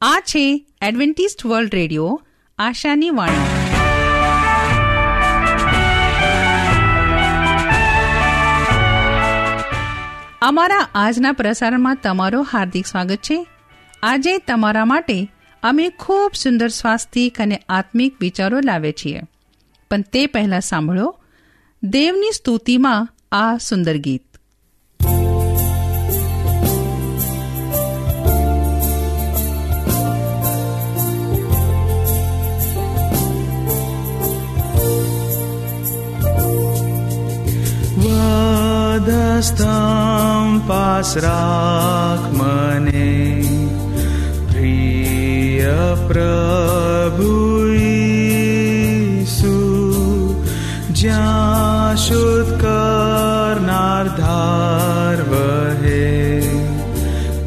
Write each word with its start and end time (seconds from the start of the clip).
આ 0.00 0.20
છે 0.20 0.66
Adventist 0.82 1.46
World 1.46 1.74
radio, 1.74 2.22
આશાની 2.58 3.10
વાણી. 3.10 3.66
અમારા 10.42 10.88
આજના 10.94 11.32
પ્રસારણમાં 11.32 11.96
તમારો 12.02 12.42
હાર્દિક 12.42 12.86
સ્વાગત 12.86 13.16
છે. 13.16 13.46
આજે 14.02 14.38
તમારા 14.38 14.84
માટે 14.84 15.32
અમે 15.62 15.88
ખૂબ 15.88 16.32
સુંદર 16.34 16.68
સ્વાસ્થિક 16.68 17.40
અને 17.40 17.62
આત્મિક 17.68 18.20
વિચારો 18.20 18.60
લાવે 18.64 18.92
છીએ. 18.92 19.20
પણ 19.90 20.00
તે 20.00 20.26
પહેલા 20.26 20.60
સાંભળો, 20.60 21.20
દેવની 21.82 22.32
સ્તુતિમાં 22.32 23.08
આ 23.32 23.56
સુંદર 23.56 23.96
ગીત. 23.96 24.35
मने। 42.38 43.14
प्रियप्रभु 44.52 45.16
सु 49.26 49.54
ज्याशुत्कर्णार्धार्वहे 50.92 52.06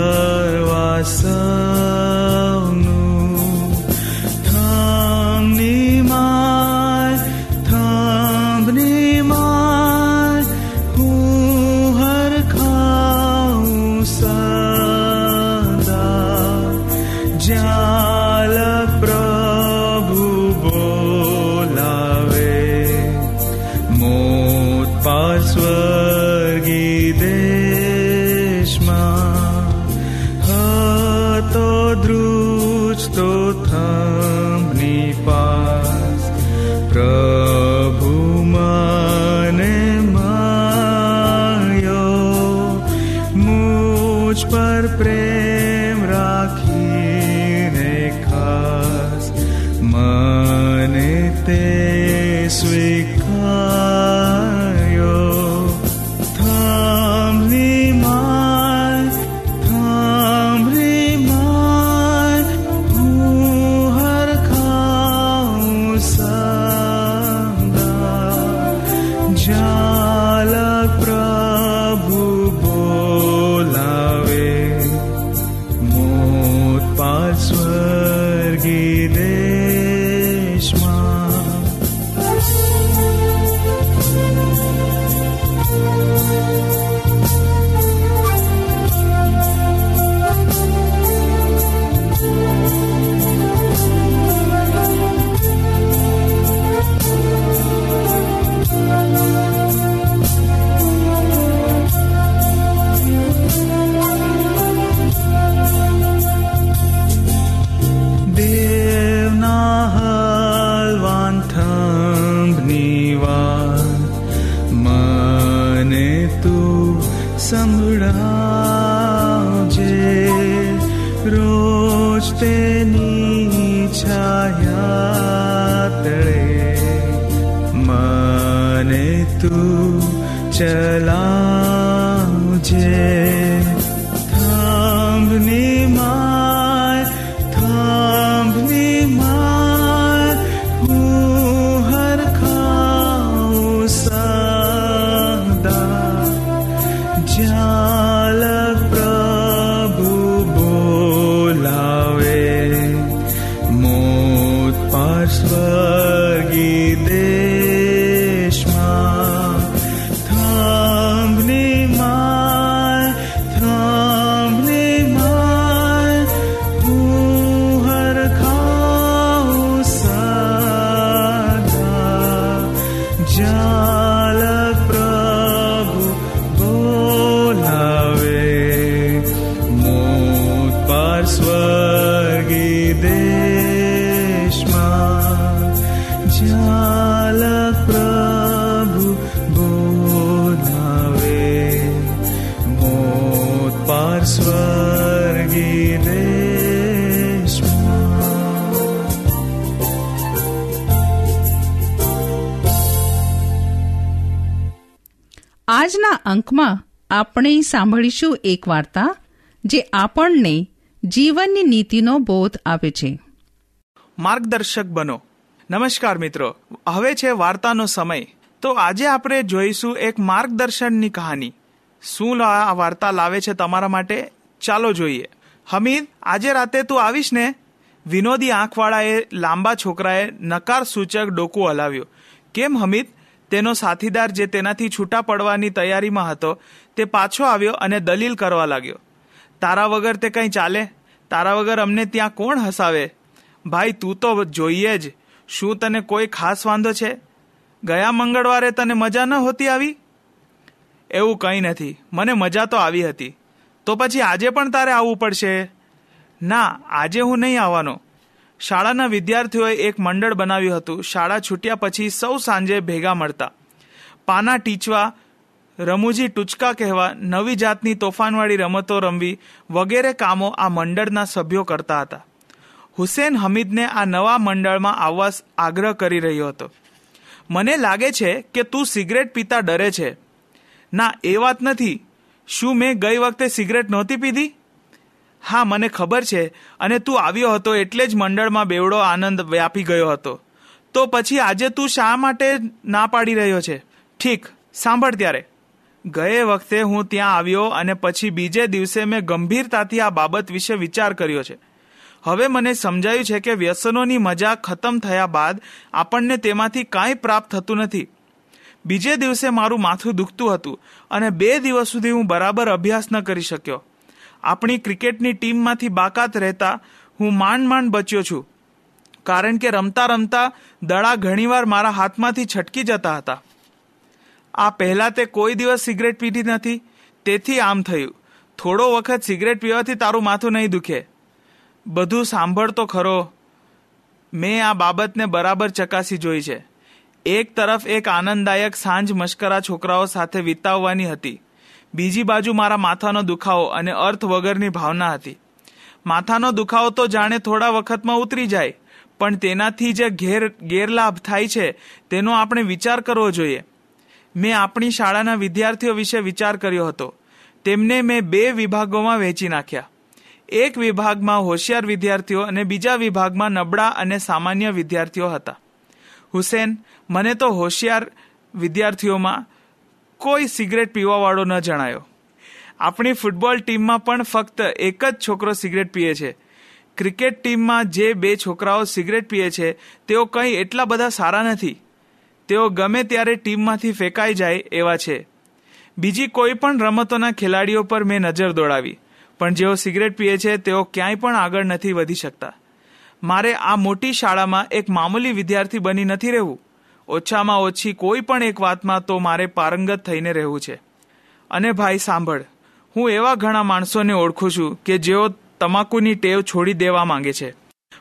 મોત 153.81 154.77
પાર 154.93 155.27
અંકમાં 206.53 206.85
આપણે 207.11 207.61
સાંભળીશું 207.61 208.39
એક 208.45 208.69
વાર્તા 208.69 209.17
જે 209.65 209.81
આપણને 209.81 210.69
જીવનની 211.05 211.63
નીતિનો 211.63 212.19
બોધ 212.19 212.57
આપે 212.67 212.91
છે. 212.91 213.21
માર્ગદર્શક 214.19 214.87
બનો. 214.87 215.23
નમસ્કાર 215.71 216.19
મિત્રો. 216.19 216.57
હવે 216.89 217.15
છે 217.15 217.31
વાર્તાનો 217.31 217.87
સમય. 217.87 218.27
તો 218.63 218.73
આજે 218.73 219.07
આપણે 219.07 219.43
જોઈશું 219.43 219.99
એક 219.99 220.19
માર્ગદર્શનની 220.19 221.09
કહાની. 221.09 221.53
શું 222.03 222.47
આ 222.47 222.73
વાર્તા 222.73 223.11
લાવે 223.11 223.41
છે 223.41 223.53
તમારા 223.53 223.89
માટે? 223.89 224.31
ચાલો 224.61 224.93
જોઈએ. 224.93 225.29
હમીદ, 225.67 226.07
આજે 226.23 226.53
રાતે 226.53 226.83
તું 226.83 227.03
આવીશ 227.03 227.33
ને? 227.33 227.55
વિનોદી 228.07 228.51
આંખવાળાએ 228.51 229.27
લાંબા 229.33 229.75
છોકરાએ 229.75 230.31
નકાર 230.31 230.85
સૂચક 230.85 231.29
ડોકું 231.29 231.71
હલાવ્યું. 231.71 232.07
કેમ 232.55 232.79
હમીદ? 232.79 233.07
તેનો 233.53 233.73
સાથીદાર 233.73 234.31
જે 234.31 234.47
તેનાથી 234.47 234.89
છૂટા 234.89 235.23
પડવાની 235.23 235.71
તૈયારીમાં 235.71 236.31
હતો, 236.31 236.61
તે 236.97 237.05
પાછો 237.05 237.45
આવ્યો 237.45 237.73
અને 237.73 238.01
દલીલ 238.01 238.35
કરવા 238.35 238.67
લાગ્યો. 238.67 238.99
તારા 239.61 239.87
વગર 239.87 240.17
તે 240.17 240.31
કંઈ 240.31 240.49
ચાલે? 240.49 240.89
તારા 241.31 241.55
વગર 241.55 241.81
અમને 241.81 242.05
ત્યાં 242.05 242.35
કોણ 242.35 242.59
હસાવે? 242.59 243.15
ભાઈ, 243.67 243.93
તું 243.93 244.17
તો 244.17 244.45
જોઈએ 244.45 244.99
જ. 244.99 245.13
શું 245.49 245.77
તને 245.77 246.01
કોઈ 246.01 246.27
ખાસ 246.27 246.67
વાંધો 246.67 246.93
છે? 246.93 247.17
ગયા 247.85 248.13
મંગળવારે 248.13 248.71
તને 248.71 248.95
મજા 248.95 249.25
ન 249.25 249.35
હોતી 249.35 249.69
આવી? 249.69 249.97
એવું 251.11 251.37
કંઈ 251.37 251.61
નથી. 251.61 251.97
મને 252.13 252.33
મજા 252.33 252.65
તો 252.65 252.77
આવી 252.77 253.09
હતી. 253.09 253.37
તો 253.87 253.97
પછી 253.97 254.21
આજે 254.21 254.51
પણ 254.51 254.71
તારે 254.71 254.93
આવવું 254.93 255.17
પડશે? 255.17 255.71
ના, 256.43 256.81
આજે 256.89 257.21
હું 257.21 257.39
નહીં 257.39 257.63
આવવાનો. 257.63 258.03
શાળાના 258.63 259.07
વિદ્યાર્થીઓએ 259.07 259.75
એક 259.75 260.01
મંડળ 260.01 260.35
બનાવ્યું 260.35 260.77
હતું. 260.77 261.05
શાળા 261.05 261.39
છૂટ્યા 261.39 261.75
પછી 261.75 262.11
સૌ 262.11 262.37
સાંજે 262.37 262.81
ભેગા 262.81 263.15
મળતા. 263.15 263.53
પાના 264.27 264.57
ટીચવા, 264.57 265.13
રમૂજી 265.79 266.29
ટૂચકા 266.29 266.73
કહેવા, 266.73 267.13
નવી 267.15 267.55
જાતની 267.55 267.95
તોફાનવાળી 267.95 268.57
રમતો 268.57 268.99
રમવી 268.99 269.39
વગેરે 269.71 270.13
કામો 270.13 270.49
આ 270.49 270.69
મંડળના 270.69 271.25
સભ્યો 271.25 271.65
કરતા 271.65 272.01
હતા. 272.01 272.27
હુસેન 272.99 273.37
હમીદને 273.37 273.87
આ 273.87 274.05
નવા 274.05 274.39
મંડળમાં 274.39 274.97
આવવા 274.97 275.31
આગ્રહ 275.59 275.93
કરી 275.93 276.21
રહ્યો 276.21 276.49
હતો. 276.49 276.71
મને 277.51 277.77
લાગે 277.77 278.13
છે 278.13 278.43
કે 278.43 278.63
તું 278.63 278.87
સિગરેટ 278.87 279.35
પીતા 279.35 279.59
ડરે 279.59 279.91
છે. 279.91 280.17
ના, 280.93 281.15
એ 281.25 281.37
વાત 281.37 281.63
નથી. 281.63 282.05
શું 282.47 282.77
મેં 282.77 282.99
ગઈ 282.99 283.17
વખતે 283.17 283.49
સિગરેટ 283.49 283.91
નહોતી 283.91 284.17
પીધી? 284.17 284.55
હા, 285.49 285.65
મને 285.65 285.89
ખબર 285.89 286.25
છે 286.25 286.47
અને 286.81 286.99
તું 286.99 287.21
આવ્યો 287.21 287.55
હતો 287.55 287.75
એટલે 287.75 288.07
જ 288.07 288.15
મંડળમાં 288.15 288.67
બેવડો 288.67 288.97
આનંદ 288.97 289.41
વ્યાપી 289.41 289.83
ગયો 289.83 290.11
હતો. 290.11 290.41
તો 290.95 291.07
પછી 291.07 291.39
આજે 291.39 291.69
તું 291.69 291.89
શા 291.89 292.17
માટે 292.17 292.45
ના 292.85 293.07
પાડી 293.07 293.35
રહ્યો 293.35 293.61
છે? 293.61 293.85
ઠીક, 294.21 294.47
સાંભળ 294.75 295.15
ત્યારે. 295.15 295.49
ગયે 296.05 296.43
વખતે 296.43 296.83
હું 296.83 297.05
ત્યાં 297.05 297.37
આવ્યો 297.37 297.65
અને 297.65 297.95
પછી 297.95 298.31
બીજે 298.31 298.67
દિવસે 298.67 299.05
મેં 299.05 299.21
ગંભીરતાથી 299.21 300.01
આ 300.01 300.11
બાબત 300.11 300.51
વિશે 300.51 300.75
વિચાર 300.75 301.13
કર્યો 301.13 301.43
છે. 301.43 301.59
હવે 302.23 302.47
મને 302.47 302.75
સમજાયું 302.75 303.25
છે 303.25 303.41
કે 303.41 303.53
વ્યસનોની 303.53 304.19
મજા 304.19 304.55
ખતમ 304.55 304.99
થયા 304.99 305.27
બાદ 305.27 305.61
આપણને 305.93 306.37
તેમાંથી 306.37 306.85
કાંઈ 306.85 307.15
પ્રાપ્ત 307.15 307.51
થતું 307.51 307.77
નથી. 307.77 308.07
બીજે 308.87 309.17
દિવસે 309.17 309.51
મારું 309.51 309.81
માથું 309.81 310.17
દુખતું 310.17 310.55
હતું 310.55 310.81
અને 311.11 311.31
બે 311.31 311.59
દિવસ 311.59 311.89
સુધી 311.89 312.11
હું 312.11 312.27
બરાબર 312.27 312.69
અભ્યાસ 312.69 313.13
ન 313.13 313.21
કરી 313.21 313.41
શક્યો. 313.41 313.85
આપણી 314.43 314.79
ક્રિકેટની 314.79 315.33
ટીમમાંથી 315.33 315.89
બાકાત 315.89 316.37
રહેતા 316.37 316.81
હું 317.21 317.39
માંડ 317.39 317.67
માંડ 317.67 317.91
બચ્યો 317.91 318.23
છું. 318.23 318.49
કારણ 319.23 319.57
કે 319.57 319.71
રમતા 319.71 320.07
રમતા 320.07 320.53
દડા 320.83 321.15
ઘણીવાર 321.15 321.65
મારા 321.65 321.91
હાથમાંથી 321.91 322.47
છટકી 322.57 322.83
જતા 322.83 323.19
હતા. 323.19 323.43
આ 324.55 324.71
પહેલાં 324.71 325.11
તે 325.11 325.25
કોઈ 325.25 325.55
દિવસ 325.55 325.81
સિગરેટ 325.81 326.19
પીધી 326.19 326.43
નથી. 326.43 326.83
તેથી 327.25 327.61
આમ 327.61 327.83
થયું. 327.83 328.15
થોડો 328.59 328.93
વખત 328.93 329.23
સિગરેટ 329.23 329.61
પીવાથી 329.61 329.95
તારું 329.95 330.25
માથું 330.25 330.53
નહીં 330.53 330.71
દુખે. 330.71 331.07
બધું 331.87 332.25
સાંભળતો 332.25 332.87
ખરો. 332.87 333.33
મેં 334.35 334.69
આ 334.69 334.73
બાબતને 334.73 335.27
બરાબર 335.27 335.69
ચકાસી 335.69 336.17
જોઈ 336.17 336.41
છે. 336.41 336.65
એક 337.27 337.57
તરફ 337.57 337.87
એક 337.87 338.09
આનંદદાયક 338.09 338.77
સાંજ 338.77 339.13
મશ્કરા 339.13 339.61
છોકરાઓ 339.61 340.05
સાથે 340.05 340.41
વિતાવવાની 340.41 341.11
હતી. 341.11 341.43
બીજી 341.95 342.23
બાજુ 342.23 342.53
મારા 342.53 342.77
માથાનો 342.77 343.23
દુખાવો 343.23 343.65
અને 343.65 343.93
અર્થ 343.93 344.25
વગરની 344.25 344.69
ભાવના 344.69 345.13
હતી. 345.15 345.39
માથાનો 346.07 346.51
દુખાવો 346.51 346.91
તો 346.91 347.07
જાણે 347.07 347.39
થોડા 347.39 347.69
વખતમાં 347.69 348.17
ઉતરી 348.17 348.47
જાય, 348.47 348.79
પણ 349.19 349.37
તેનાથી 349.37 349.93
જે 349.93 350.09
ઘેર, 350.11 350.49
ગેરલાભ 350.49 351.19
થાય 351.19 351.49
છે, 351.49 351.79
તેનો 352.11 352.33
આપણે 352.33 352.63
વિચાર 352.63 353.01
કરવો 353.01 353.31
જોઈએ. 353.31 353.65
મેં 354.37 354.59
આપણી 354.59 354.91
શાળાના 354.91 355.35
વિદ્યાર્થીઓ 355.35 355.95
વિશે 355.95 356.19
વિચાર 356.19 356.57
કર્યો 356.57 356.87
હતો. 356.87 357.15
તેમને 357.65 358.03
મેં 358.03 358.21
બે 358.21 358.51
વિભાગોમાં 358.51 359.19
વહેંચી 359.19 359.49
નાખ્યા. 359.49 359.89
એક 360.49 360.79
વિભાગમાં 360.79 361.41
હોશિયાર 361.41 361.87
વિદ્યાર્થીઓ 361.87 362.41
અને 362.41 362.65
બીજા 362.65 362.97
વિભાગમાં 362.97 363.51
નબળા 363.51 363.89
અને 363.89 364.19
સામાન્ય 364.19 364.71
વિદ્યાર્થીઓ 364.71 365.29
હતા. 365.29 365.59
હુસેન, 366.35 366.79
મને 367.11 367.35
તો 367.35 367.49
હોશિયાર 367.51 368.07
વિદ્યાર્થીઓમાં 368.55 369.47
કોઈ 370.23 370.47
સિગરેટ 370.47 370.93
પીવાવાળો 370.93 371.45
ન 371.45 371.59
જણાયો. 371.59 372.07
આપણી 372.81 373.13
ફૂટબોલ 373.13 373.59
ટીમમાં 373.59 374.05
પણ 374.05 374.23
ફક્ત 374.23 374.61
એક 374.61 375.05
જ 375.05 375.17
છોકરો 375.29 375.53
સિગરેટ 375.53 375.93
પીએ 375.93 376.15
છે. 376.15 376.31
ક્રિકેટ 376.99 377.43
ટીમમાં 377.43 377.91
જે 377.91 378.13
બે 378.13 378.37
છોકરાઓ 378.37 378.85
સિગરેટ 378.85 379.29
પીએ 379.29 379.51
છે, 379.51 379.73
તેઓ 380.09 380.25
કંઈ 380.25 380.53
એટલા 380.53 380.85
બધા 380.85 381.09
સારા 381.09 381.43
નથી. 381.43 381.77
તેઓ 382.49 382.69
ગમે 382.69 383.03
ત્યારે 383.03 383.35
ટીમમાંથી 383.35 383.93
ફેંકાઈ 383.93 384.35
જાય 384.35 384.65
એવા 384.73 384.97
છે. 384.97 385.29
બીજી 385.99 386.27
કોઈ 386.27 386.55
પણ 386.55 386.81
રમતોના 386.81 387.31
ખેલાડીઓ 387.31 387.83
પર 387.83 388.05
મેં 388.05 388.21
નજર 388.21 388.53
દોડાવી, 388.53 388.99
પણ 389.39 389.55
જેઓ 389.55 389.75
સિગરેટ 389.75 390.17
પીએ 390.17 390.37
છે, 390.37 390.57
તેઓ 390.57 390.85
ક્યાંય 390.85 391.15
પણ 391.15 391.37
આગળ 391.37 391.65
નથી 391.65 391.93
વધી 391.93 392.15
શકતા. 392.15 392.53
મારે 393.23 393.55
આ 393.55 393.77
મોટી 393.77 394.13
શાળામાં 394.13 394.67
એક 394.71 394.91
મામૂલી 394.91 395.33
વિદ્યાર્થી 395.33 395.79
બની 395.79 396.05
નથી 396.05 396.31
રહેવું. 396.31 396.61
ઓછામાં 397.13 397.61
ઓછી 397.61 397.93
કોઈ 397.93 398.21
પણ 398.21 398.43
એક 398.43 398.61
વાતમાં 398.61 399.05
તો 399.05 399.19
મારે 399.19 399.47
પારંગત 399.47 400.05
થઈને 400.05 400.33
રહેવું 400.33 400.61
છે. 400.61 400.75
અને 401.51 401.73
ભાઈ 401.73 401.99
સાંભળ, 401.99 402.45
હું 402.97 403.11
એવા 403.11 403.35
ઘણા 403.35 403.63
માણસોને 403.63 404.13
ઓળખું 404.13 404.51
છું 404.51 404.85
કે 404.85 404.99
જેઓ 404.99 405.29
તમાકુની 405.61 406.15
ટેવ 406.15 406.43
છોડી 406.43 406.73
દેવા 406.73 407.05
માંગે 407.05 407.33
છે. 407.33 407.55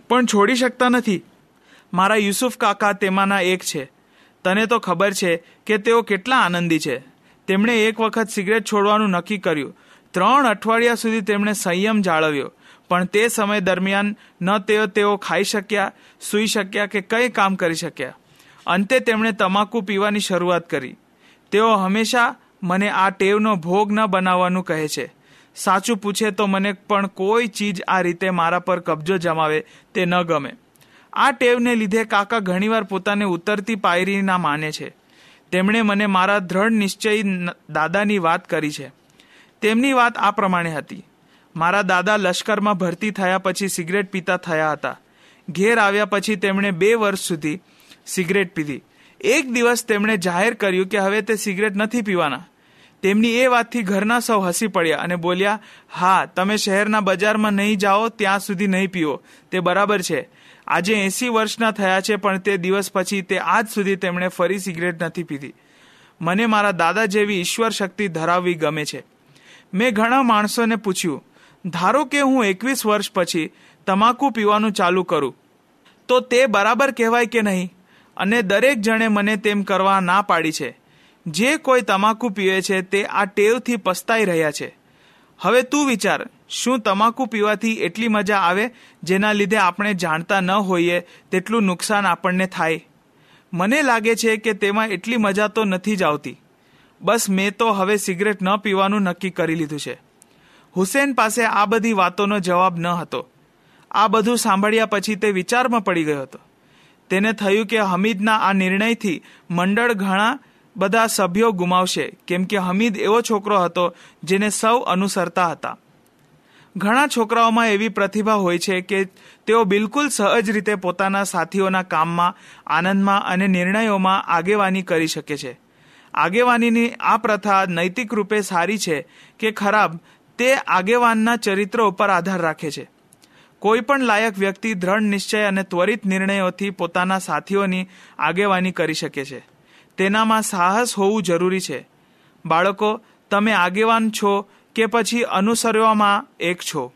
પણ 0.09 0.25
છોડી 0.25 0.55
શકતા 0.55 0.89
નથી. 0.89 1.23
મારા 1.93 2.15
યુસુફ 2.15 2.57
કાકા 2.57 2.91
તેમાંના 2.91 3.41
એક 3.41 3.63
છે. 3.63 3.91
તને 4.43 4.65
તો 4.65 4.79
ખબર 4.79 5.13
છે 5.13 5.43
કે 5.65 5.77
તેઓ 5.77 6.01
કેટલા 6.01 6.37
આનંદી 6.37 6.79
છે. 6.79 6.99
તેમણે 7.47 7.85
એક 7.85 7.99
વખત 7.99 8.29
સિગરેટ 8.29 8.63
છોડવાનું 8.63 9.09
નક્કી 9.09 9.37
કર્યું. 9.37 9.77
ત્રણ 10.11 10.47
અઠવાડિયા 10.47 10.95
સુધી 10.95 11.21
તેમણે 11.21 11.53
સંયમ 11.53 12.01
જાળવ્યો. 12.01 12.51
પણ 12.89 13.05
તે 13.05 13.27
સમય 13.27 13.59
દરમિયાન 13.59 14.15
ન 14.41 14.57
તેઓ 14.57 14.85
તેઓ 14.85 15.17
ખાઈ 15.17 15.43
શક્યા, 15.43 15.91
સૂઈ 16.21 16.45
શક્યા 16.45 16.85
કે 16.85 17.01
કંઈ 17.01 17.29
કામ 17.29 17.55
કરી 17.55 17.75
શક્યા. 17.75 18.17
અંતે 18.65 18.99
તેમણે 18.99 19.31
તમાકુ 19.31 19.81
પીવાની 19.81 20.19
શરૂઆત 20.19 20.69
કરી. 20.69 20.95
તેઓ 21.51 21.75
હંમેશા 21.75 22.35
મને 22.63 22.89
આ 22.89 23.09
ટેવનો 23.09 23.55
ભોગ 23.55 23.91
ન 23.91 24.05
બનાવવાનું 24.05 24.63
કહે 24.63 24.87
છે. 24.87 25.13
સાચું 25.55 25.97
પૂછે 25.97 26.31
તો 26.31 26.47
મને 26.47 26.73
પણ 26.73 27.07
કોઈ 27.07 27.47
ચીજ 27.47 27.81
આ 27.87 28.01
રીતે 28.01 28.29
મારા 28.29 28.59
પર 28.59 28.79
કબજો 28.79 29.17
જમાવે 29.17 29.65
તે 29.93 30.05
ન 30.05 30.21
ગમે. 30.21 30.53
આ 31.13 31.31
ટેવને 31.31 31.75
લીધે 31.75 32.03
કાકા 32.03 32.39
ઘણીવાર 32.39 32.83
પોતાને 32.83 33.25
ઉતરતી 33.25 33.75
પાયરીના 33.75 34.37
માને 34.37 34.71
છે. 34.71 34.95
તેમણે 35.51 35.81
મને 35.81 36.05
મારા 36.05 36.39
દ્રઢ 36.39 36.69
નિશ્ચય 36.69 37.23
દાદાની 37.69 38.17
વાત 38.17 38.49
કરી 38.49 38.71
છે. 38.71 38.91
તેમની 39.61 39.93
વાત 39.93 40.17
આ 40.17 40.31
પ્રમાણે 40.31 40.71
હતી. 40.71 41.05
મારા 41.55 41.81
દાદા 41.81 42.17
લશ્કરમાં 42.17 42.73
ભરતી 42.73 43.11
થયા 43.11 43.37
પછી 43.37 43.67
સિગરેટ 43.67 44.11
પીતા 44.11 44.37
થયા 44.37 44.71
હતા. 44.71 44.99
ઘેર 45.49 45.77
આવ્યા 45.77 46.05
પછી 46.05 46.35
તેમણે 46.35 46.71
બે 46.71 46.93
વર્ષ 46.93 47.19
સુધી 47.19 47.61
સિગરેટ 48.05 48.55
પીધી. 48.55 48.81
એક 49.21 49.51
દિવસ 49.51 49.85
તેમણે 49.85 50.17
જાહેર 50.17 50.53
કર્યું 50.53 50.87
કે 50.87 50.97
હવે 50.97 51.21
તે 51.21 51.35
સિગરેટ 51.35 51.75
નથી 51.75 52.01
પીવાના. 52.01 52.45
તેમની 53.03 53.29
એ 53.29 53.47
વાતથી 53.47 53.81
ઘરના 53.81 54.19
સૌ 54.19 54.39
હસી 54.41 54.67
પડ્યા 54.67 54.97
અને 54.97 55.15
બોલ્યા, 55.15 55.59
હા, 55.91 56.25
તમે 56.25 56.57
શહેરના 56.57 56.99
બજારમાં 56.99 57.53
નહીં 57.53 57.77
જાઓ, 57.77 58.09
ત્યાં 58.09 58.39
સુધી 58.39 58.67
નહીં 58.67 58.91
પીવો 58.91 59.21
તે 59.51 59.59
બરાબર 59.59 60.01
છે. 60.01 60.29
આજે 60.67 60.93
એસી 60.93 61.29
વર્ષના 61.29 61.71
થયા 61.71 62.01
છે, 62.01 62.15
પણ 62.15 62.37
તે 62.37 62.57
દિવસ 62.57 62.91
પછી 62.91 63.21
તે 63.21 63.39
આજ 63.39 63.67
સુધી 63.69 63.95
તેમણે 63.95 64.27
ફરી 64.27 64.59
સિગરેટ 64.59 65.03
નથી 65.03 65.23
પીધી. 65.23 65.53
મને 66.21 66.45
મારા 66.45 66.71
દાદા 66.71 67.05
જેવી 67.05 67.39
ઈશ્વર 67.39 67.69
શક્તિ 67.69 68.07
ધરાવવી 68.07 68.53
ગમે 68.53 68.85
છે. 68.85 69.03
મેં 69.73 69.93
ઘણા 69.93 70.23
માણસોને 70.23 70.75
પૂછ્યું, 70.75 71.23
ધારો 71.65 72.05
કે 72.05 72.21
હું 72.21 72.45
એકવીસ 72.45 72.85
વર્ષ 72.85 73.11
પછી 73.11 73.51
તમાકુ 73.87 74.29
પીવાનું 74.29 74.71
ચાલુ 74.71 75.03
કરું, 75.03 75.35
તો 76.07 76.19
તે 76.19 76.45
બરાબર 76.45 76.91
કહેવાય 76.91 77.25
કે 77.25 77.41
નહીં? 77.41 77.73
અને 78.17 78.41
દરેક 78.41 78.79
જણે 78.79 79.07
મને 79.07 79.35
તેમ 79.35 79.63
કરવા 79.63 79.99
ના 79.99 80.21
પાડી 80.21 80.51
છે. 80.51 80.77
જે 81.27 81.57
કોઈ 81.57 81.81
તમાકુ 81.81 82.29
પીવે 82.29 82.61
છે 82.61 82.81
તે 82.81 83.05
આ 83.05 83.25
ટેવથી 83.25 83.75
પસ્તાઈ 83.75 84.25
રહ્યા 84.25 84.51
છે. 84.51 84.77
હવે 85.39 85.61
તું 85.61 85.87
વિચાર, 85.87 86.29
શું 86.49 86.79
તમાકુ 86.79 87.25
પીવાથી 87.25 87.73
એટલી 87.73 88.07
મજા 88.07 88.37
આવે 88.37 88.69
જેના 89.03 89.33
લીધે 89.33 89.57
આપણે 89.57 89.93
જાણતા 89.93 90.41
ન 90.41 90.51
હોઈએ 90.51 90.99
તેટલું 90.99 91.63
નુકસાન 91.63 92.05
આપણને 92.05 92.45
થાય? 92.45 92.87
મને 93.53 93.81
લાગે 93.81 94.15
છે 94.15 94.37
કે 94.37 94.53
તેમાં 94.53 94.87
એટલી 94.87 95.17
મજા 95.17 95.47
તો 95.47 95.65
નથી 95.65 95.95
જ 95.95 96.03
આવતી. 96.03 96.41
બસ 97.01 97.29
મેં 97.29 97.57
તો 97.57 97.71
હવે 97.71 97.97
સિગરેટ 97.97 98.41
ન 98.41 98.57
પીવાનું 98.57 99.01
નક્કી 99.01 99.29
કરી 99.29 99.55
લીધું 99.55 99.79
છે. 99.79 100.01
હુસેન 100.77 101.13
પાસે 101.13 101.45
આ 101.45 101.65
બધી 101.65 101.93
વાતોનો 101.93 102.39
જવાબ 102.39 102.79
ન 102.79 102.87
હતો. 102.87 103.29
આ 103.91 104.07
બધું 104.07 104.37
સાંભળ્યા 104.37 104.85
પછી 104.85 105.15
તે 105.15 105.31
વિચારમાં 105.31 105.83
પડી 105.83 106.03
ગયો 106.03 106.21
હતો. 106.21 106.39
તેને 107.11 107.33
થયું 107.33 107.65
કે 107.65 107.77
હમીદના 107.77 108.37
આ 108.37 108.53
નિર્ણયથી 108.53 109.23
મંડળ 109.49 109.93
ઘણા 109.93 110.39
બધા 110.75 111.07
સભ્યો 111.07 111.51
ગુમાવશે. 111.51 112.17
કેમ 112.27 112.43
કે 112.43 112.57
હમીદ 112.57 112.97
એવો 112.97 113.21
છોકરો 113.21 113.63
હતો 113.63 113.95
જેને 114.23 114.49
સૌ 114.49 114.77
અનુસરતા 114.77 115.47
હતા. 115.47 115.77
ઘણા 116.77 117.07
છોકરાઓમાં 117.07 117.67
એવી 117.67 117.89
પ્રતિભા 117.89 118.33
હોય 118.33 118.57
છે 118.57 118.81
કે 118.81 119.03
તેઓ 119.47 119.63
બિલકુલ 119.63 120.07
સહજ 120.09 120.49
રીતે 120.49 120.75
પોતાના 120.75 121.23
સાથીઓના 121.23 121.83
કામમાં, 121.83 122.35
આનંદમાં 122.67 123.21
અને 123.21 123.47
નિર્ણયોમાં 123.47 124.21
આગેવાની 124.21 124.81
કરી 124.81 125.07
શકે 125.07 125.37
છે. 125.37 125.59
આગેવાનીની 126.13 126.89
આ 126.99 127.17
પ્રથા 127.17 127.65
નૈતિક 127.65 128.13
રૂપે 128.13 128.41
સારી 128.41 128.77
છે 128.77 129.07
કે 129.39 129.51
ખરાબ 129.51 129.99
તે 130.37 130.53
આગેવાનના 130.53 131.35
ચરિત્ર 131.35 131.81
ઉપર 131.81 132.09
આધાર 132.09 132.41
રાખે 132.41 132.71
છે. 132.71 132.89
કોઈ 133.61 133.81
પણ 133.81 133.99
લાયક 133.99 134.37
વ્યક્તિ 134.37 134.73
દ્રઢ 134.73 135.01
નિશ્ચય 135.01 135.41
અને 135.41 135.63
ત્વરિત 135.63 136.05
નિર્ણયોથી 136.05 136.69
પોતાના 136.69 137.19
સાથીઓની 137.19 137.87
આગેવાની 138.19 138.71
કરી 138.71 138.93
શકે 138.93 139.25
છે. 139.25 139.39
તેનામાં 139.97 140.41
સાહસ 140.41 140.97
હોવું 140.97 141.23
જરૂરી 141.23 141.59
છે. 141.59 141.87
બાળકો, 142.45 143.01
તમે 143.29 143.51
આગેવાન 143.51 144.09
છો 144.09 144.49
કે 144.75 144.85
પછી 144.85 145.21
અનુસરવામાં 145.21 146.27
એક 146.39 146.59
છો? 146.61 146.93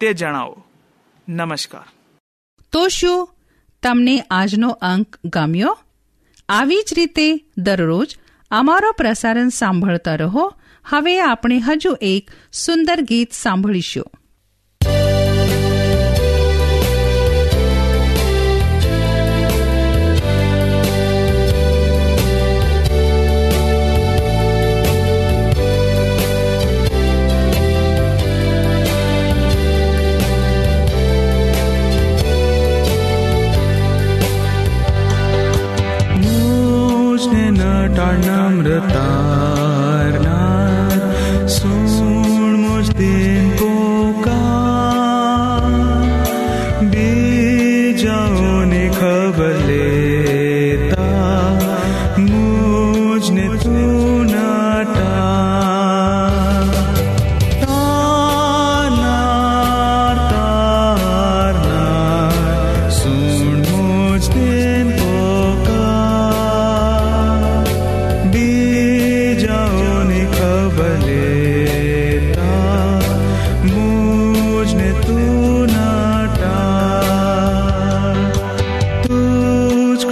તે 0.00 0.12
જણાવો. 0.12 0.64
નમસ્કાર. 1.28 1.84
તો 2.72 2.88
શું 2.88 3.28
તમને 3.82 4.24
આજનો 4.30 4.68
અંક 4.68 5.18
ગમ્યો? 5.24 5.78
આવી 6.48 6.76
જ 6.76 6.94
રીતે 6.94 7.44
દરરોજ 7.58 8.16
અમારો 8.50 8.92
પ્રસારણ 8.92 9.48
સાંભળતા 9.48 10.14
રહો. 10.14 10.52
હવે 10.84 11.20
આપણે 11.20 11.58
હજુ 11.58 11.96
એક 12.00 12.30
સુંદર 12.52 13.00
ગીત 13.00 13.32
સાંભળીશું. 13.32 14.10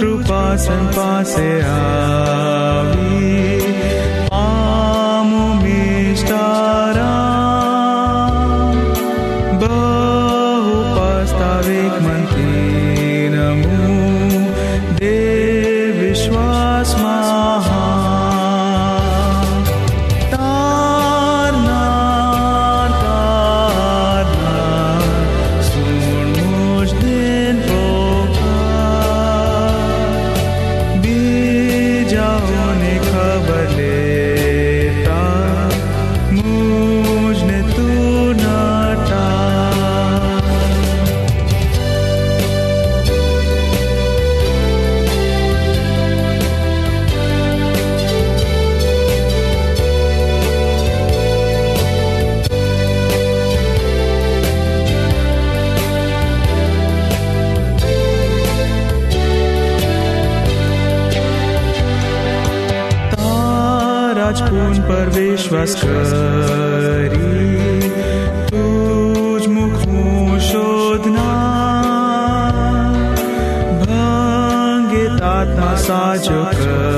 कृपा 0.00 0.40
सन 0.56 0.86
पासे 0.96 1.48
आवी 1.62 2.39
પર 65.01 65.09
વિશ્વાસ 65.09 65.75
કરી 65.75 67.89
તુજ 68.49 69.47
મુખનું 69.47 70.39
શોધના 70.39 72.51
ભંગે 73.79 75.05
તાતા 75.19 75.79
સાજો 75.79 76.45
કરી 76.53 76.90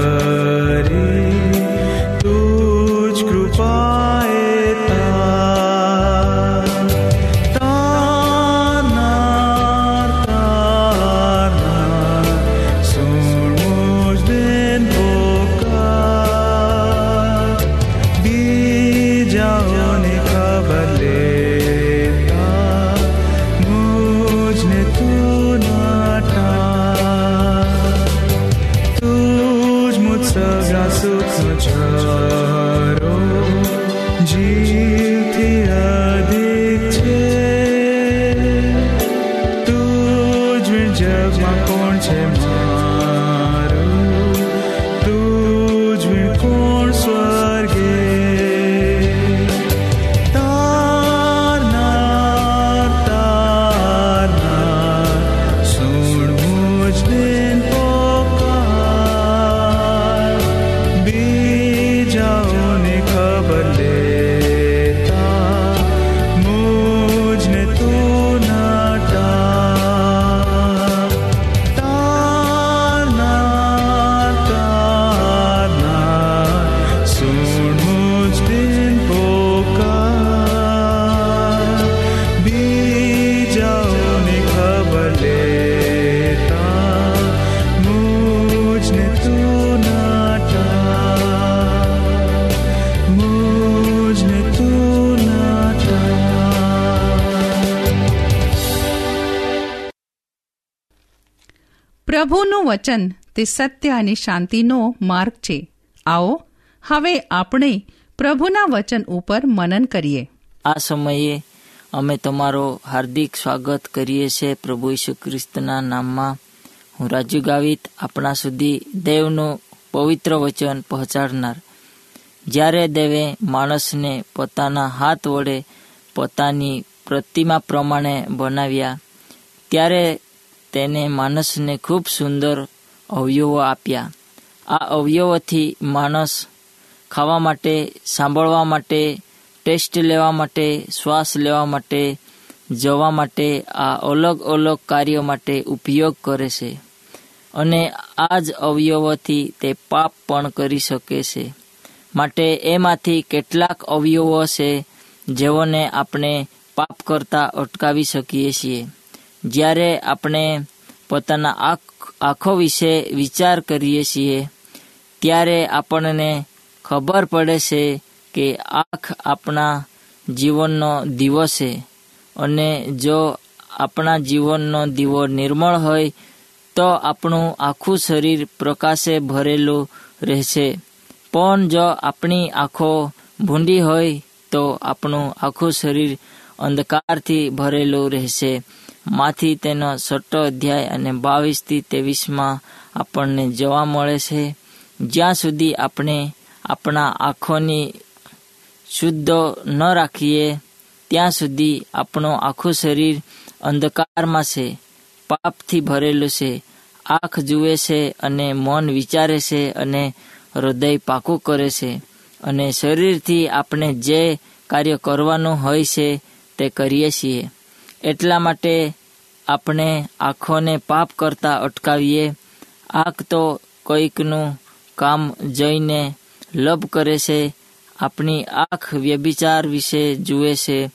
सगळा 31.33 32.99
सुख 34.27 34.72
પ્રભુનું 102.24 102.66
વચન 102.66 103.10
તે 103.36 103.44
સત્ય 103.44 103.90
અને 103.90 104.14
શાંતિનો 104.14 104.96
માર્ગ 105.02 105.32
છે. 105.32 105.68
આવો, 106.06 106.44
હવે 106.84 107.20
આપણે 107.20 107.86
પ્રભુના 108.18 108.66
વચન 108.70 109.04
ઉપર 109.04 109.46
મનન 109.46 109.86
કરીએ. 109.86 110.30
આ 110.66 110.78
સમયે 110.78 111.44
અમે 111.94 112.18
તમારો 112.18 112.82
હાર્દિક 112.86 113.36
સ્વાગત 113.36 113.86
કરીએ 113.86 114.30
છીએ 114.30 114.54
પ્રભુ 114.54 114.92
ઈસુ 114.92 115.14
ખ્રિસ્તના 115.14 115.82
નામમાં. 115.82 116.38
હું 117.00 117.10
રાજુ 117.10 117.42
ગાવિત 117.42 117.88
આપણા 117.98 118.34
સુધી 118.34 118.82
દેવનું 118.96 119.62
પવિત્ર 119.92 120.34
વચન 120.36 120.82
પહોંચાડનાર. 120.82 121.56
જ્યારે 122.48 122.88
દેવે 122.88 123.36
માણસને 123.42 124.24
પોતાના 124.36 124.88
હાથ 124.88 125.28
વડે 125.28 125.66
પોતાની 126.16 126.84
પ્રતિમા 127.08 127.60
પ્રમાણે 127.60 128.26
બનાવ્યા, 128.30 129.00
ત્યારે 129.72 130.20
તેને 130.74 131.08
માણસને 131.08 131.78
ખૂબ 131.78 132.06
સુંદર 132.18 132.68
અવયવો 133.10 133.58
આપ્યા. 133.58 134.12
આ 134.68 134.78
અવયવોથી 134.78 135.78
માણસ 135.82 136.46
ખાવા 137.12 137.40
માટે, 137.40 137.94
સાંભળવા 138.06 138.64
માટે, 138.64 139.18
ટેસ્ટ 139.66 139.98
લેવા 139.98 140.32
માટે, 140.32 140.86
શ્વાસ 141.02 141.38
લેવા 141.38 141.66
માટે, 141.66 142.20
જવા 142.72 143.12
માટે, 143.12 143.62
આ 143.62 143.98
અલગ 143.98 144.42
અલગ 144.42 144.80
કાર્યો 144.86 145.22
માટે 145.22 145.64
ઉપયોગ 145.64 146.16
કરે 146.24 146.50
છે. 146.50 146.82
અને 147.54 147.92
આ 148.18 148.40
જ 148.40 148.52
અવયવોથી 148.52 149.54
તે 149.62 149.76
પાપ 149.90 150.14
પણ 150.28 150.50
કરી 150.50 150.80
શકે 150.80 151.24
છે. 151.24 151.54
માટે 152.16 152.56
એમાંથી 152.56 153.22
કેટલાક 153.22 153.84
અવયવો 153.84 154.46
છે 154.46 154.86
જેઓને 155.30 155.88
આપણે 155.88 156.48
પાપ 156.76 156.98
કરતા 157.08 157.46
અટકાવી 157.46 158.04
શકીએ 158.04 158.52
છીએ. 158.52 158.88
જ્યારે 159.46 160.00
આપણે 160.00 160.60
પોતાના 161.10 161.52
આંખ, 161.52 161.80
આંખો 162.22 162.56
વિશે 162.56 163.02
વિચાર 163.02 163.60
કરીએ 163.60 164.04
છીએ, 164.04 164.48
ત્યારે 165.22 165.68
આપણને 165.68 166.46
ખબર 166.86 167.26
પડે 167.26 167.60
છે 167.60 168.02
કે 168.34 168.56
આંખ 168.56 169.12
આપણા 169.26 169.86
જીવનનો 170.30 171.06
દીવો 171.06 171.46
છે. 171.46 171.84
અને 172.36 172.88
જો 172.88 173.40
આપણા 173.80 174.18
જીવનનો 174.18 174.86
દીવો 174.86 175.28
નિર્મળ 175.28 175.76
હોય, 175.76 176.12
તો 176.76 176.84
આપણું 176.84 177.56
આખું 177.60 177.98
શરીર 177.98 178.48
પ્રકાશે 178.60 179.20
ભરેલું 179.20 179.90
રહેશે. 180.22 180.80
પણ 181.34 181.68
જો 181.68 181.82
આપણી 181.82 182.50
આંખો 182.50 183.12
ભૂંડી 183.40 183.80
હોય, 183.80 184.22
તો 184.52 184.80
આપણું 184.82 185.36
આખું 185.42 185.72
શરીર 185.72 186.18
અંધકારથી 186.60 187.50
ભરેલું 187.50 188.12
રહેશે. 188.12 188.62
માંથી 189.12 189.56
તેનો 189.56 189.98
છઠ્ઠો 189.98 190.44
અધ્યાય 190.44 190.88
અને 190.88 191.12
બાવીસથી 191.12 191.82
ત્રેવીસમાં 191.82 192.60
આપણને 193.00 193.50
જોવા 193.50 193.86
મળે 193.86 194.20
છે. 194.20 194.56
જ્યાં 195.02 195.34
સુધી 195.34 195.74
આપણે 195.74 196.36
આપણા 196.66 197.10
આંખોની 197.10 197.94
શુદ્ધ 198.90 199.32
ન 199.66 199.94
રાખીએ, 199.94 200.56
ત્યાં 201.08 201.32
સુધી 201.32 201.86
આપણું 201.94 202.40
આખું 202.40 202.74
શરીર 202.74 203.22
અંધકારમાં 203.62 204.44
છે, 204.44 204.80
પાપથી 205.30 205.82
ભરેલું 205.82 206.30
છે, 206.30 206.64
આંખ 207.06 207.40
જુએ 207.40 207.76
છે 207.76 208.16
અને 208.20 208.54
મન 208.54 208.92
વિચારે 208.92 209.40
છે 209.40 209.72
અને 209.72 210.16
હૃદય 210.56 210.98
પાકું 210.98 211.40
કરે 211.40 211.70
છે. 211.70 212.02
અને 212.44 212.72
શરીરથી 212.72 213.48
આપણે 213.48 213.94
જે 213.94 214.38
કાર્ય 214.68 214.98
કરવાનું 215.04 215.64
હોય 215.64 215.86
છે, 215.86 216.22
તે 216.58 216.70
કરીએ 216.70 217.10
છીએ. 217.10 217.50
એટલા 218.04 218.40
માટે 218.40 218.94
આપણે 219.48 220.06
આંખોને 220.20 220.78
પાપ 220.78 221.10
કરતા 221.16 221.58
અટકાવીએ. 221.58 222.34
આંખ 222.90 223.24
તો 223.24 223.62
કોઈકનું 223.84 224.62
કામ 224.96 225.34
જઈને 225.34 226.16
લભ 226.56 226.86
કરે 226.86 227.18
છે, 227.18 227.56
આપણી 228.00 228.44
આંખ 228.44 228.94
વ્યભિચાર 228.94 229.68
વિશે 229.68 230.16
જુએ 230.16 230.56
છે 230.56 230.90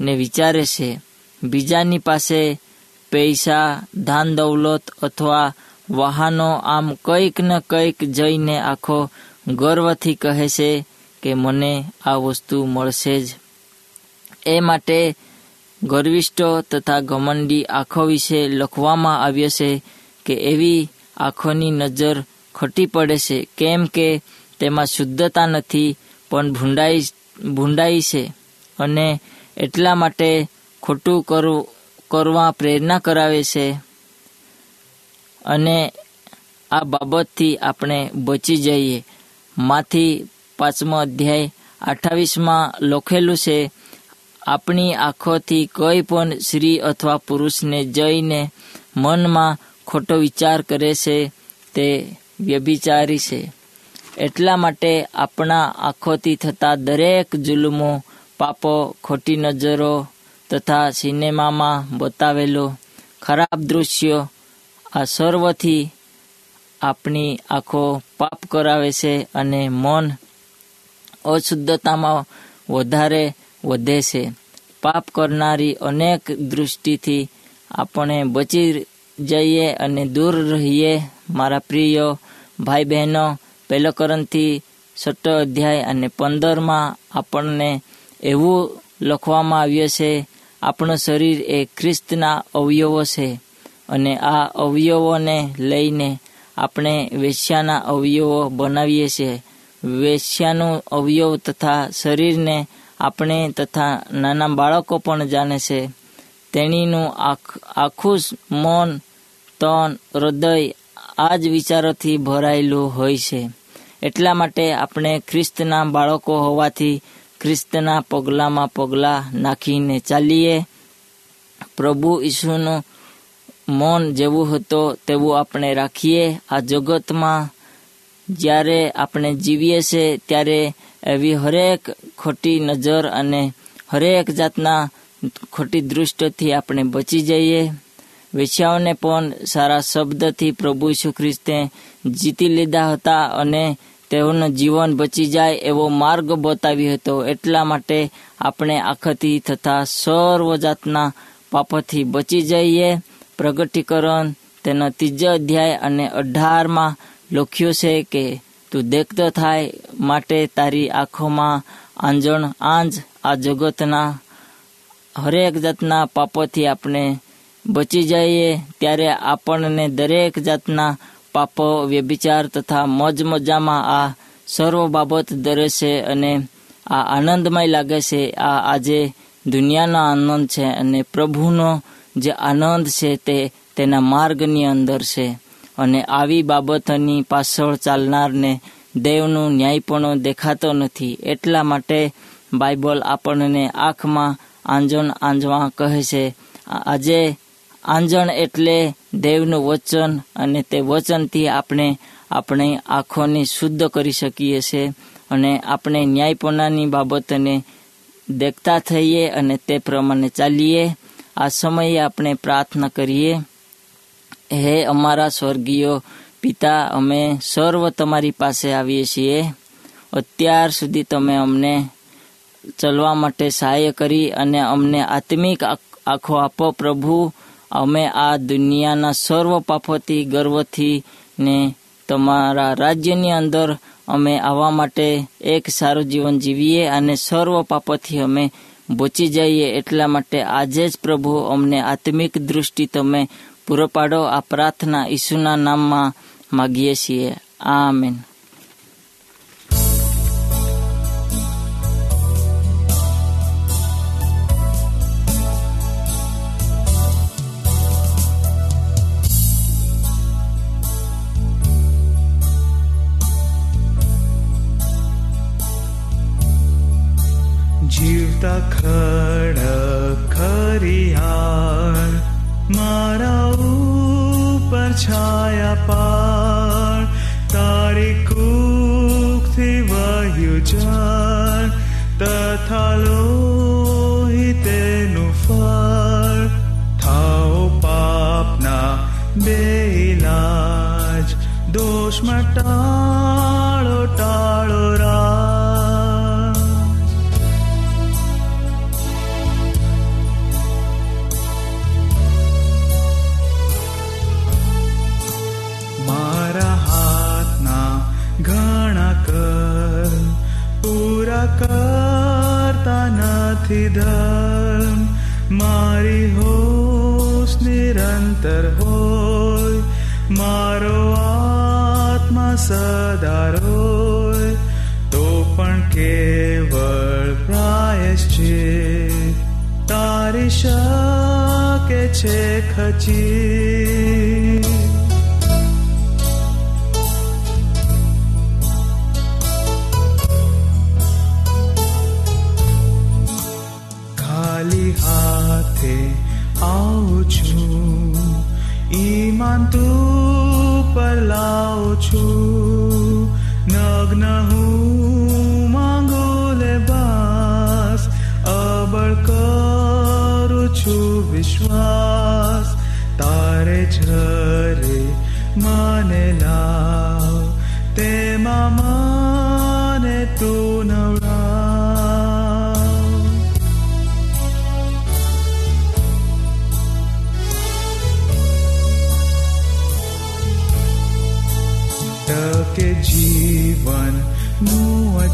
ને 0.00 0.14
વિચારે 0.14 0.64
છે. 0.64 1.00
બીજાની 1.42 1.98
પાસે 1.98 2.60
પૈસા 3.12 3.86
ધાન 3.94 4.36
દૌલત 4.36 4.90
અથવા 5.02 5.54
વાહનો 5.90 6.52
આમ 6.52 6.94
કંઈક 7.04 7.40
ને 7.40 7.60
કંઈક 7.70 8.04
જઈને 8.04 8.58
આખો 8.58 9.10
ગર્વથી 9.48 10.14
કહે 10.14 10.48
છે 10.48 10.86
કે 11.22 11.34
મને 11.34 11.84
આ 12.04 12.14
વસ્તુ 12.14 12.66
મળશે 12.66 13.20
જ. 13.20 13.34
એ 14.46 14.60
માટે 14.60 15.14
ગર્વિષ્ઠો 15.82 16.60
તથા 16.60 17.00
ઘમંડી 17.00 17.64
આંખો 17.64 18.04
વિશે 18.04 18.48
લખવામાં 18.48 19.24
આવ્યો 19.24 19.48
છે 19.48 19.82
કે 20.26 20.34
એવી 20.34 20.88
આંખોની 21.16 21.70
નજર 21.70 22.24
ખટી 22.54 22.86
પડે 22.86 23.18
છે. 23.18 23.48
કેમ 23.58 23.86
કે 23.86 24.22
તેમાં 24.58 24.86
શુદ્ધતા 24.86 25.46
નથી, 25.46 25.96
પણ 26.30 26.52
ભૂંડાઈ 26.52 27.02
ભૂંડાઈ 27.54 28.00
છે 28.00 28.32
અને 28.78 29.20
એટલા 29.56 29.94
માટે 29.94 30.48
ખોટું 30.82 31.22
કરવું 31.22 31.68
કરવા 32.10 32.50
પ્રેરણા 32.50 32.98
કરાવે 32.98 33.44
છે. 33.44 33.70
અને 35.44 35.92
આ 36.70 36.84
બાબતથી 36.84 37.56
આપણે 37.56 38.10
બચી 38.14 38.56
જઈએ. 38.56 39.04
માંથી 39.58 40.28
પાંચમો 40.58 40.96
અધ્યાય 40.96 41.52
અઠાવીસમાં 41.82 42.74
લખેલું 42.80 43.36
છે 43.36 43.70
આપણી 44.46 44.94
આંખોથી 44.94 45.66
કોઈ 45.66 46.02
પણ 46.02 46.38
સ્ત્રી 46.38 46.80
અથવા 46.80 47.18
પુરુષને 47.18 47.84
જઈને 47.84 48.50
મનમાં 48.96 49.56
ખોટો 49.86 50.16
વિચાર 50.16 50.62
કરે 50.62 50.94
છે, 50.94 51.32
તે 51.74 52.16
વ્યભિચારી 52.40 53.18
છે. 53.18 53.52
એટલા 54.16 54.56
માટે 54.56 55.06
આપણા 55.14 55.74
આંખોથી 55.78 56.36
થતા 56.36 56.76
દરેક 56.76 57.36
જુલમો, 57.36 58.02
પાપો, 58.38 58.96
ખોટી 59.04 59.36
નજરો 59.36 60.06
તથા 60.50 60.90
સિનેમામાં 60.90 61.98
બતાવેલો 61.98 62.74
ખરાબ 63.22 63.60
દૃશ્યો 63.60 64.28
આ 64.92 65.04
સર્વથી 65.04 65.90
આપણી 66.80 67.40
આંખો 67.50 68.02
પાપ 68.18 68.40
કરાવે 68.50 68.92
છે 68.92 69.28
અને 69.34 69.68
મન 69.68 70.12
અશુદ્ધતામાં 71.24 72.24
વધારે 72.70 73.34
વધે 73.64 74.02
છે. 74.02 74.32
પાપ 74.82 75.04
કરનારી 75.14 75.74
અનેક 75.74 76.22
દૃષ્ટિથી 76.30 77.28
આપણે 77.70 78.24
બચી 78.24 78.86
જઈએ 79.18 79.66
અને 79.72 80.04
દૂર 80.04 80.34
રહીએ. 80.34 81.00
મારા 81.30 81.58
પ્રિય 81.58 82.16
ભાઈ 82.60 82.84
બહેનો 82.84 83.38
પહેલો 83.68 83.90
કરંથી 83.92 84.62
છઠ્ઠો 84.96 85.32
અધ્યાય 85.38 85.82
અને 85.82 86.08
પંદરમાં 86.08 86.96
આપણને 87.18 87.82
એવું 88.22 88.80
લખવામાં 89.00 89.60
આવ્યું 89.60 89.88
છે, 89.88 90.26
આપણું 90.62 90.96
શરીર 90.96 91.38
એ 91.40 91.68
ખ્રિસ્તના 91.76 92.44
અવયવો 92.54 93.04
છે 93.04 93.40
અને 93.88 94.16
આ 94.16 94.44
અવયવોને 94.54 95.54
લઈને 95.58 96.18
આપણે 96.56 97.10
વેશ્યાના 97.12 97.78
અવયવો 97.78 98.48
બનાવીએ 98.48 99.08
છીએ. 99.08 99.42
વેશ્યાનું 99.84 100.82
અવયવ 100.92 101.36
તથા 101.36 101.88
શરીરને 101.90 102.66
આપણે 103.00 103.54
તથા 103.56 104.02
નાના 104.12 104.48
બાળકો 104.48 104.98
પણ 104.98 105.24
જાણે 105.24 105.58
છે. 105.58 105.90
તેણીનું 106.52 107.16
આખું 107.76 108.18
મન, 108.50 108.98
તન, 109.60 109.98
હૃદય 110.14 110.72
આ 111.18 111.36
જ 111.36 111.48
વિચારોથી 111.48 112.16
ભરાયેલું 112.16 112.96
હોય 112.96 113.18
છે. 113.18 113.50
એટલા 114.02 114.34
માટે 114.34 114.72
આપણે 114.72 115.22
ખ્રિસ્તના 115.28 115.84
બાળકો 115.84 116.38
હોવાથી 116.38 117.02
ખ્રિસ્તના 117.40 118.04
પગલામાં 118.10 118.68
પગલાં 118.68 119.40
નાખીને 119.40 119.98
ચાલીએ. 119.98 120.62
પ્રભુ 121.76 122.22
ઈસુનું 122.22 122.84
મન 123.68 124.14
જેવું 124.14 124.56
હતો 124.56 124.94
તેવું 125.06 125.40
આપણે 125.40 125.74
રાખીએ. 125.74 126.40
આ 126.50 126.60
જગતમાં 126.60 127.48
જ્યારે 128.30 128.90
આપણે 128.90 129.34
જીવીએ 129.34 129.80
છીએ, 129.80 130.16
ત્યારે 130.16 130.72
એવી 131.02 131.34
હરેક 131.34 131.90
ખોટી 132.18 132.60
નજર 132.60 133.06
અને 133.06 133.52
હરેક 133.90 134.30
જાતના 134.30 134.88
ખોટી 135.52 135.80
દૃષ્ટિથી 135.80 136.52
આપણે 136.52 136.82
બચી 136.82 137.20
જઈએ. 137.20 137.72
વેશ્યાઓને 138.34 138.92
પણ 138.92 139.32
સારા 139.44 139.80
શબ્દથી 139.80 140.50
પ્રભુ 140.50 140.90
ઈસુ 140.90 141.12
ખ્રિસ્તે 141.12 141.70
જીતી 142.06 142.48
લીધા 142.48 142.92
હતા 142.92 143.24
અને 143.26 143.78
તેઓનું 144.10 144.48
જીવન 144.48 144.96
બચી 144.96 145.26
જાય 145.26 145.54
એવો 145.54 145.88
માર્ગ 145.88 146.32
બતાવ્યો 146.32 146.94
હતો. 146.94 147.26
એટલા 147.26 147.64
માટે 147.64 148.10
આપણે 148.40 148.80
આખતી 148.80 149.38
થતા 149.38 149.84
સર્વ 149.84 150.56
જાતના 150.56 151.14
પાપથી 151.50 152.04
બચી 152.04 152.42
જઈએ. 152.42 152.98
પ્રગટીકરણ 153.38 154.32
તેનો 154.64 154.90
ત્રીજો 154.90 155.32
અધ્યાય 155.32 155.76
અને 155.76 156.08
અઢારમાં 156.08 156.96
લખ્યું 157.32 157.74
છે 157.74 158.02
કે 158.02 158.42
તું 158.70 158.88
દેખતો 158.90 159.30
થાય 159.30 159.72
માટે 160.00 160.46
તારી 160.46 160.90
આંખોમાં 160.90 161.62
આંજણ 161.96 162.52
આંજ 162.60 162.92
આ 163.24 163.34
જગતના 163.34 164.18
હરેક 165.16 165.54
જાતના 165.54 166.04
પાપોથી 166.06 166.66
આપણે 166.66 167.18
બચી 167.66 168.02
જઈએ 168.02 168.60
ત્યારે 168.80 169.08
આપણને 169.08 169.88
દરેક 169.88 170.38
જાતના 170.38 170.98
પાપો, 171.32 171.84
વ્યભિચાર 171.84 172.46
તથા 172.46 172.86
મોજ 172.86 173.22
મજામાં 173.22 174.02
આ 174.02 174.14
સર્વ 174.46 174.86
બાબત 174.86 175.32
દરે 175.32 175.68
છે 175.68 176.00
અને 176.00 176.48
આ 176.86 177.16
આનંદમય 177.16 177.66
લાગે 177.66 178.00
છે. 178.00 178.30
આ 178.30 178.72
આજે 178.72 179.14
દુનિયાનો 179.46 179.98
આનંદ 179.98 180.48
છે 180.48 180.64
અને 180.64 181.02
પ્રભુનો 181.02 181.82
જે 182.16 182.30
આનંદ 182.30 182.86
છે 182.88 183.16
તે 183.16 183.52
તેના 183.76 184.00
માર્ગની 184.00 184.64
અંદર 184.64 185.02
છે. 185.02 185.38
અને 185.78 186.02
આવી 186.02 186.42
બાબતોની 186.42 187.22
પાછળ 187.22 187.76
ચાલનારને 187.76 188.60
દેવનું 188.96 189.52
ન્યાયપણો 189.52 190.16
દેખાતો 190.16 190.72
નથી. 190.72 191.18
એટલા 191.22 191.62
માટે 191.62 192.12
બાઇબલ 192.52 193.02
આપણને 193.02 193.68
આંખમાં 193.68 194.38
આંજણ 194.64 195.10
આંજવા 195.22 195.70
કહે 195.78 196.02
છે 196.02 196.34
આજે 196.68 197.38
આંજણ 197.84 198.30
એટલે 198.30 198.94
દેવનું 199.14 199.66
વચન 199.66 200.18
અને 200.36 200.62
તે 200.62 200.80
વચનથી 200.80 201.48
આપણે 201.48 201.98
આપણી 202.30 202.78
આંખોને 202.86 203.44
શુદ્ધ 203.44 203.82
કરી 203.84 204.12
શકીએ 204.12 204.60
છીએ 204.60 204.92
અને 205.30 205.58
આપણે 205.58 206.04
ન્યાયપણાની 206.04 206.86
બાબતને 206.86 207.64
દેખતા 208.28 208.78
થઈએ 208.78 209.28
અને 209.28 209.56
તે 209.56 209.78
પ્રમાણે 209.78 210.28
ચાલીએ. 210.28 210.96
આ 211.36 211.48
સમયે 211.48 211.98
આપણે 211.98 212.34
પ્રાર્થના 212.34 212.88
કરીએ. 212.88 213.40
હે 214.52 214.84
અમારા 214.84 215.28
સ્વર્ગીય 215.28 216.00
પિતા, 216.40 216.86
અમે 216.86 217.38
સર્વ 217.42 217.88
તમારી 217.88 218.30
પાસે 218.30 218.72
આવીએ 218.72 219.04
છીએ. 219.04 219.54
અત્યાર 220.12 220.70
સુધી 220.70 221.02
તમે 221.02 221.36
અમને 221.36 221.86
ચલવા 222.78 223.14
માટે 223.14 223.48
સહાય 223.48 223.92
કરી 223.92 224.30
અને 224.30 224.60
અમને 224.60 225.00
આત્મિક 225.04 225.62
આખો 226.06 226.34
આપો 226.34 226.70
પ્રભુ. 226.70 227.32
અમે 227.70 228.06
આ 228.06 228.36
દુનિયાના 228.36 229.12
સર્વ 229.12 229.60
પાપોથી 229.60 230.24
ગર્વથી 230.24 231.04
ને 231.38 231.74
તમારા 232.08 232.74
રાજ્યની 232.74 233.30
અંદર 233.30 233.76
અમે 234.08 234.38
આવવા 234.38 234.70
માટે 234.70 235.26
એક 235.40 235.68
સારું 235.68 236.04
જીવન 236.04 236.38
જીવીએ 236.38 236.88
અને 236.88 237.14
સર્વ 237.14 237.62
પાપોથી 237.62 238.18
અમે 238.18 238.52
બચી 238.90 239.28
જઈએ 239.28 239.66
એટલા 239.78 240.06
માટે 240.06 240.42
આજે 240.42 240.88
જ 240.88 240.92
પ્રભુ 241.02 241.36
અમને 241.36 241.80
આત્મિક 241.80 242.38
દૃષ્ટિ 242.38 242.86
તમે 242.86 243.28
પૂરો 243.70 243.86
પાડો 243.86 244.22
આ 244.22 244.40
પ્રાર્થના 244.40 245.06
ઈસુના 245.06 245.56
નામમાં 245.56 246.12
માગીએ 246.52 246.94
છીએ. 246.94 247.36
આમેન. 247.60 248.16
જીવતા 267.88 268.58
ખડક 268.58 270.34
ખરિયાર 270.34 272.29
મારા 272.70 273.46
ઉપર 273.68 274.90
છાયા 275.02 275.76
પાર 275.86 277.00
તારી 277.52 278.14
કુખથી 278.24 279.78
વહ્યું 279.84 280.60
જળ 280.64 281.09
નિરંતર 318.44 318.84
હોય 318.84 319.82
મારો 320.30 321.12
આત્મા 321.12 322.54
સદારોય 322.54 324.54
તો 325.10 325.54
પણ 325.56 325.80
કેવળ 325.80 327.34
છે. 328.16 329.08
તારી 329.86 330.50
શકે 330.50 332.08
છે 332.08 332.76
ખચી? 332.76 334.39
ઈમાન 348.94 349.70
તું 349.70 350.94
પર 350.94 351.22
લાવું 351.22 352.00
છું. 352.00 353.32
નગ્ન 353.66 354.24
હું 354.24 355.70
માંગો 355.70 356.52
લે 356.52 356.78
બાસ. 356.78 358.08
અબળ 358.48 359.14
કરું 359.14 360.74
છું 360.74 361.32
વિશ્વાસ. 361.32 362.74
તારે 363.18 363.84
છરે 363.84 365.08
મને 365.56 365.89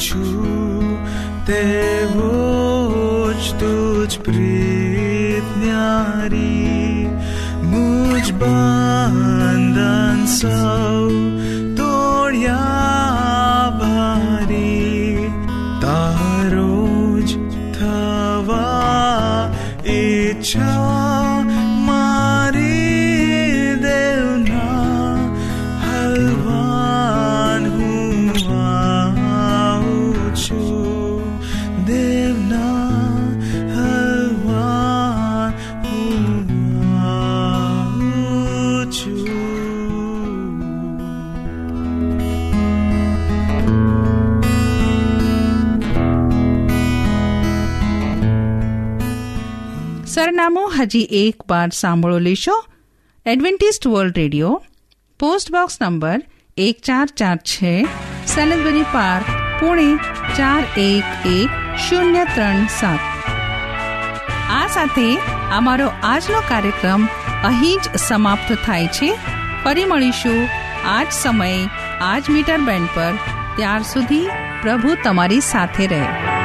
છું 0.00 0.86
તેવો 1.46 2.30
જ 3.32 3.44
તુજ 3.60 4.12
પ્રીત 4.24 5.46
ન્યારી 5.60 7.08
મુજ 7.70 8.26
બંધન 8.40 10.18
સૌ 10.38 10.89
હજી 50.80 51.08
એક 51.10 51.50
વાર 51.50 51.68
સાંભળો 51.68 52.18
લેશો. 52.18 52.64
Adventist 53.26 53.86
World 53.86 54.16
Radio 54.16 54.64
post 55.18 55.52
box 55.52 55.78
number 55.82 56.22
એક 56.56 56.80
ચાર 56.82 57.06
ચાર 57.06 57.36
છે 57.36 57.84
સેલસબરી 58.26 58.82
પાર્ક 58.82 59.24
પુણે 59.60 59.96
ચાર 60.36 60.62
એક 60.78 61.26
એક 61.26 61.50
શૂન્ય 61.76 62.24
ત્રણ 62.24 62.66
સાત. 62.80 62.98
આ 64.50 64.66
સાથે 64.66 65.18
અમારો 65.52 65.90
આજનો 66.02 66.40
કાર્યક્રમ 66.40 67.06
અહીં 67.44 67.78
જ 67.82 67.96
સમાપ્ત 67.96 68.58
થાય 68.66 68.86
છે. 68.86 69.12
ફરી 69.64 69.84
મળીશું 69.84 70.48
આજ 70.88 71.06
સમયે, 71.10 71.68
આજ 72.00 72.30
મીટર 72.30 72.58
બેન્ડ 72.58 72.88
પર. 72.94 73.12
ત્યાર 73.56 73.82
સુધી 73.82 74.28
પ્રભુ 74.62 74.96
તમારી 75.04 75.40
સાથે 75.40 75.86
રહે. 75.86 76.39